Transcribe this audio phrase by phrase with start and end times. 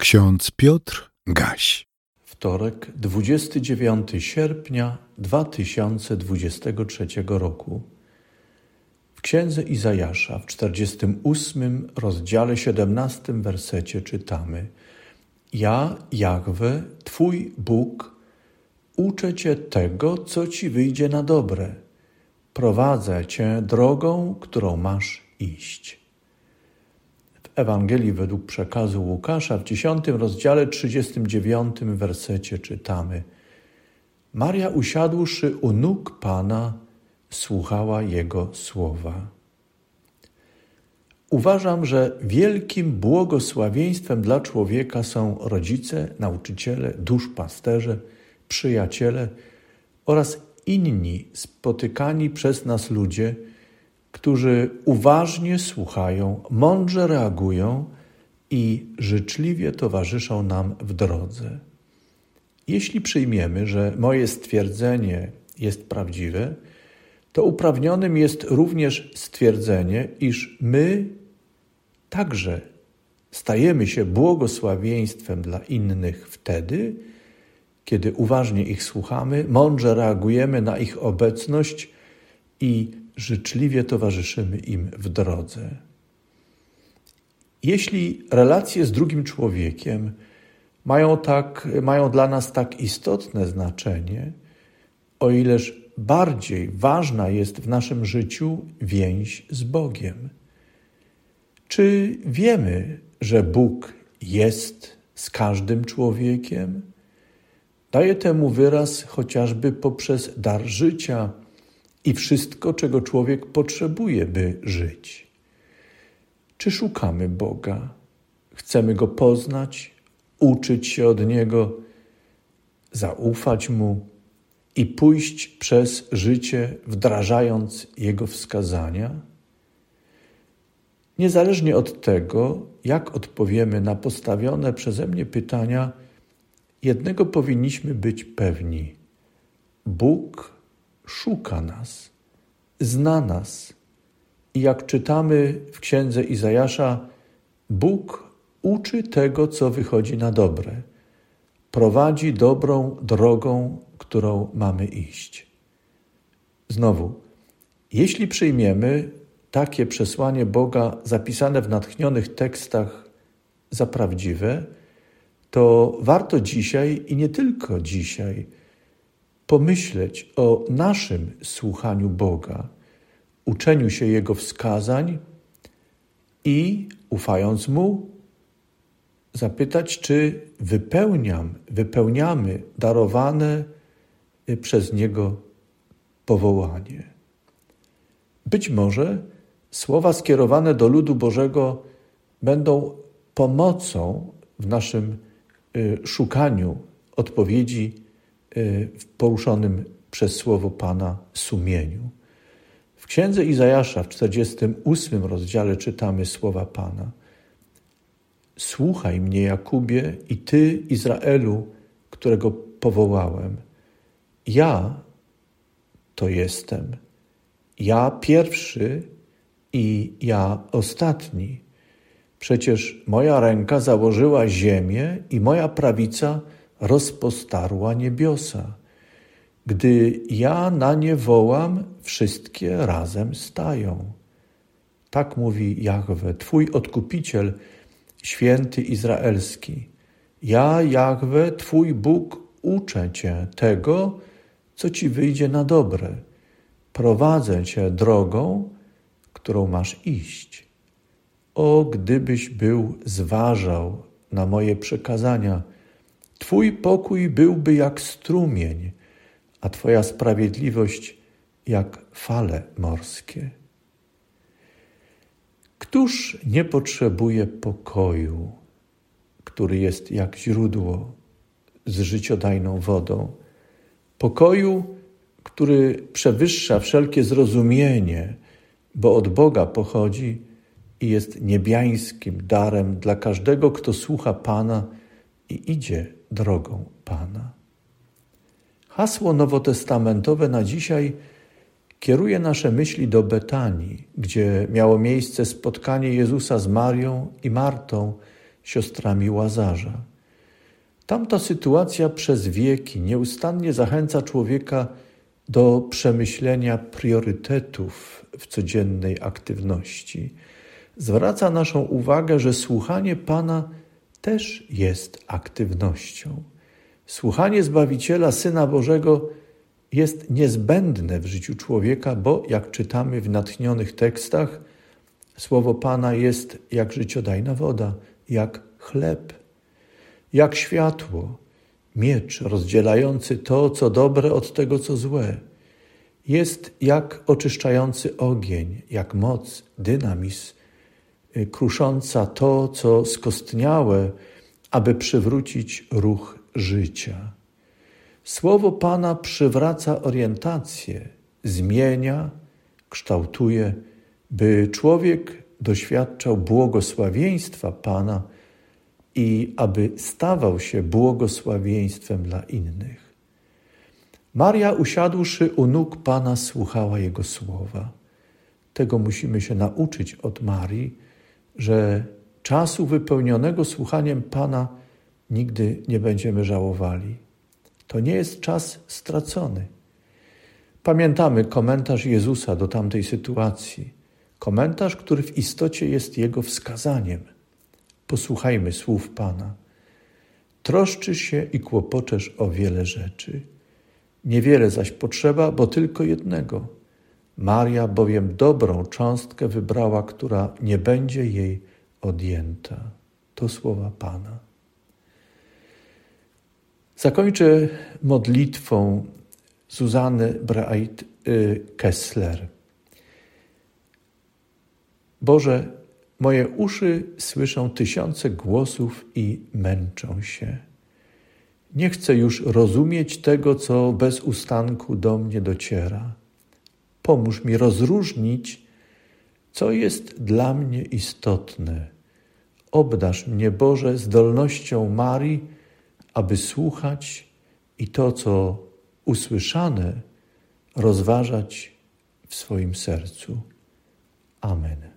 [0.00, 1.86] Ksiądz Piotr Gaś.
[2.24, 7.82] Wtorek, 29 sierpnia 2023 roku.
[9.14, 14.66] W księdze Izajasza w 48 rozdziale 17 wersecie czytamy:
[15.52, 18.16] Ja, Jahwe, Twój Bóg,
[18.96, 21.74] uczę Cię tego, co Ci wyjdzie na dobre.
[22.52, 25.99] Prowadzę Cię drogą, którą masz iść.
[27.54, 33.22] Ewangelii według przekazu Łukasza w 10 rozdziale 39 wersecie czytamy:
[34.34, 36.72] Maria usiadłszy u nóg Pana,
[37.30, 39.26] słuchała Jego słowa.
[41.30, 47.98] Uważam, że wielkim błogosławieństwem dla człowieka są rodzice, nauczyciele, duszpasterze,
[48.48, 49.28] przyjaciele
[50.06, 53.34] oraz inni spotykani przez nas ludzie,
[54.12, 57.84] którzy uważnie słuchają, mądrze reagują
[58.50, 61.58] i życzliwie towarzyszą nam w drodze.
[62.68, 66.54] Jeśli przyjmiemy, że moje stwierdzenie jest prawdziwe,
[67.32, 71.06] to uprawnionym jest również stwierdzenie, iż my
[72.08, 72.60] także
[73.30, 76.94] stajemy się błogosławieństwem dla innych wtedy,
[77.84, 81.90] kiedy uważnie ich słuchamy, mądrze reagujemy na ich obecność
[82.60, 82.90] i
[83.20, 85.70] życzliwie towarzyszymy im w drodze.
[87.62, 90.12] Jeśli relacje z drugim człowiekiem
[90.84, 94.32] mają, tak, mają dla nas tak istotne znaczenie,
[95.20, 100.28] o ileż bardziej ważna jest w naszym życiu więź z Bogiem.
[101.68, 106.82] Czy wiemy, że Bóg jest z każdym człowiekiem?
[107.92, 111.32] Daje temu wyraz chociażby poprzez dar życia,
[112.04, 115.30] i wszystko, czego człowiek potrzebuje, by żyć.
[116.56, 117.94] Czy szukamy Boga?
[118.54, 119.94] Chcemy Go poznać,
[120.38, 121.76] uczyć się od Niego,
[122.92, 124.06] zaufać Mu
[124.76, 129.20] i pójść przez życie, wdrażając Jego wskazania?
[131.18, 135.92] Niezależnie od tego, jak odpowiemy na postawione przeze mnie pytania,
[136.82, 138.94] jednego powinniśmy być pewni:
[139.86, 140.59] Bóg
[141.10, 142.10] szuka nas,
[142.80, 143.72] zna nas.
[144.54, 147.08] I jak czytamy w księdze Izajasza,
[147.70, 148.30] Bóg
[148.62, 150.82] uczy tego, co wychodzi na dobre,
[151.70, 155.46] prowadzi dobrą drogą, którą mamy iść.
[156.68, 157.20] Znowu,
[157.92, 159.10] jeśli przyjmiemy
[159.50, 163.04] takie przesłanie Boga zapisane w natchnionych tekstach
[163.70, 164.64] za prawdziwe,
[165.50, 168.46] to warto dzisiaj i nie tylko dzisiaj
[169.50, 172.68] pomyśleć o naszym słuchaniu Boga,
[173.44, 175.18] uczeniu się Jego wskazań
[176.44, 178.10] i, ufając Mu,
[179.32, 183.64] zapytać, czy wypełniam, wypełniamy darowane
[184.60, 185.36] przez Niego
[186.26, 187.02] powołanie.
[188.46, 189.18] Być może
[189.70, 191.82] słowa skierowane do ludu Bożego
[192.42, 192.96] będą
[193.34, 195.18] pomocą w naszym
[195.76, 196.78] y, szukaniu
[197.16, 198.09] odpowiedzi Y,
[198.98, 202.10] w poruszonym przez słowo Pana sumieniu.
[202.96, 207.10] W księdze Izajasza w 48 rozdziale czytamy słowa Pana.
[208.56, 211.66] Słuchaj mnie, Jakubie, i ty, Izraelu,
[212.10, 212.50] którego
[212.80, 213.56] powołałem.
[214.46, 215.02] Ja
[216.14, 216.96] to jestem.
[217.78, 219.02] Ja pierwszy
[219.72, 221.60] i ja ostatni.
[222.38, 226.40] Przecież moja ręka założyła ziemię i moja prawica
[226.80, 228.74] rozpostarła niebiosa.
[229.66, 234.12] Gdy ja na nie wołam, wszystkie razem stają.
[235.10, 237.52] Tak mówi Jahwe, Twój odkupiciel,
[238.22, 239.88] święty Izraelski.
[240.42, 244.18] Ja, Jahwe, Twój Bóg, uczę Cię tego,
[244.74, 246.14] co Ci wyjdzie na dobre.
[246.92, 248.68] Prowadzę Cię drogą,
[249.32, 250.68] którą masz iść.
[251.54, 254.02] O, gdybyś był zważał
[254.32, 255.62] na moje przekazania,
[256.40, 258.90] Twój pokój byłby jak strumień,
[259.60, 261.18] a Twoja sprawiedliwość
[261.66, 263.50] jak fale morskie.
[265.78, 268.52] Któż nie potrzebuje pokoju,
[269.44, 271.12] który jest jak źródło
[271.86, 273.32] z życiodajną wodą?
[274.18, 274.84] Pokoju,
[275.42, 278.36] który przewyższa wszelkie zrozumienie,
[278.94, 280.42] bo od Boga pochodzi
[281.00, 284.86] i jest niebiańskim darem dla każdego, kto słucha Pana
[285.48, 287.50] i idzie drogą Pana.
[288.88, 291.12] Hasło nowotestamentowe na dzisiaj
[292.00, 298.12] kieruje nasze myśli do Betanii, gdzie miało miejsce spotkanie Jezusa z Marią i Martą,
[298.62, 299.92] siostrami Łazarza.
[301.06, 304.88] Tamta sytuacja przez wieki nieustannie zachęca człowieka
[305.48, 310.34] do przemyślenia priorytetów w codziennej aktywności.
[310.96, 313.68] Zwraca naszą uwagę, że słuchanie Pana
[314.20, 316.42] też jest aktywnością.
[317.06, 319.30] Słuchanie Zbawiciela, Syna Bożego,
[319.92, 324.60] jest niezbędne w życiu człowieka, bo jak czytamy w natchnionych tekstach,
[325.36, 327.94] słowo Pana jest jak życiodajna woda,
[328.28, 329.32] jak chleb,
[330.32, 331.38] jak światło,
[331.96, 335.36] miecz rozdzielający to, co dobre, od tego, co złe.
[336.28, 340.59] Jest jak oczyszczający ogień, jak moc, dynamizm, y,
[341.50, 344.10] krusząca to, co skostniałe,
[344.70, 347.32] aby przywrócić ruch życia.
[348.24, 351.08] Słowo Pana przywraca orientację,
[351.44, 352.30] zmienia,
[352.88, 353.74] kształtuje,
[354.30, 358.22] by człowiek doświadczał błogosławieństwa Pana
[359.14, 363.14] i aby stawał się błogosławieństwem dla innych.
[364.34, 367.92] Maria, usiadłszy u nóg Pana, słuchała Jego słowa.
[368.74, 370.98] Tego musimy się nauczyć od Marii,
[371.56, 372.04] że
[372.42, 374.68] czasu wypełnionego słuchaniem Pana
[375.30, 377.16] nigdy nie będziemy żałowali.
[377.86, 379.66] To nie jest czas stracony.
[380.82, 383.94] Pamiętamy komentarz Jezusa do tamtej sytuacji.
[384.38, 387.20] Komentarz, który w istocie jest Jego wskazaniem.
[388.06, 389.54] Posłuchajmy słów Pana.
[390.62, 393.40] Troszczysz się i kłopoczesz o wiele rzeczy.
[394.24, 396.79] Niewiele zaś potrzeba, bo tylko jednego.
[397.40, 401.62] Maria bowiem dobrą cząstkę wybrała, która nie będzie jej
[402.00, 402.90] odjęta.
[403.34, 404.38] To słowa Pana.
[406.96, 407.68] Zakończę
[408.02, 409.06] modlitwą
[409.68, 412.48] Zuzany Breit y, Kessler.
[415.22, 415.66] Boże,
[416.18, 420.58] moje uszy słyszą tysiące głosów i męczą się.
[421.74, 426.19] Nie chcę już rozumieć tego, co bez ustanku do mnie dociera.
[427.02, 428.62] Pomóż mi rozróżnić,
[429.52, 431.88] co jest dla mnie istotne.
[432.72, 435.44] Obdasz mnie, Boże, zdolnością Marii,
[436.14, 437.28] aby słuchać
[437.78, 438.62] i to, co
[439.04, 440.00] usłyszane,
[440.76, 441.72] rozważać
[442.28, 443.40] w swoim sercu.
[444.40, 444.89] Amen.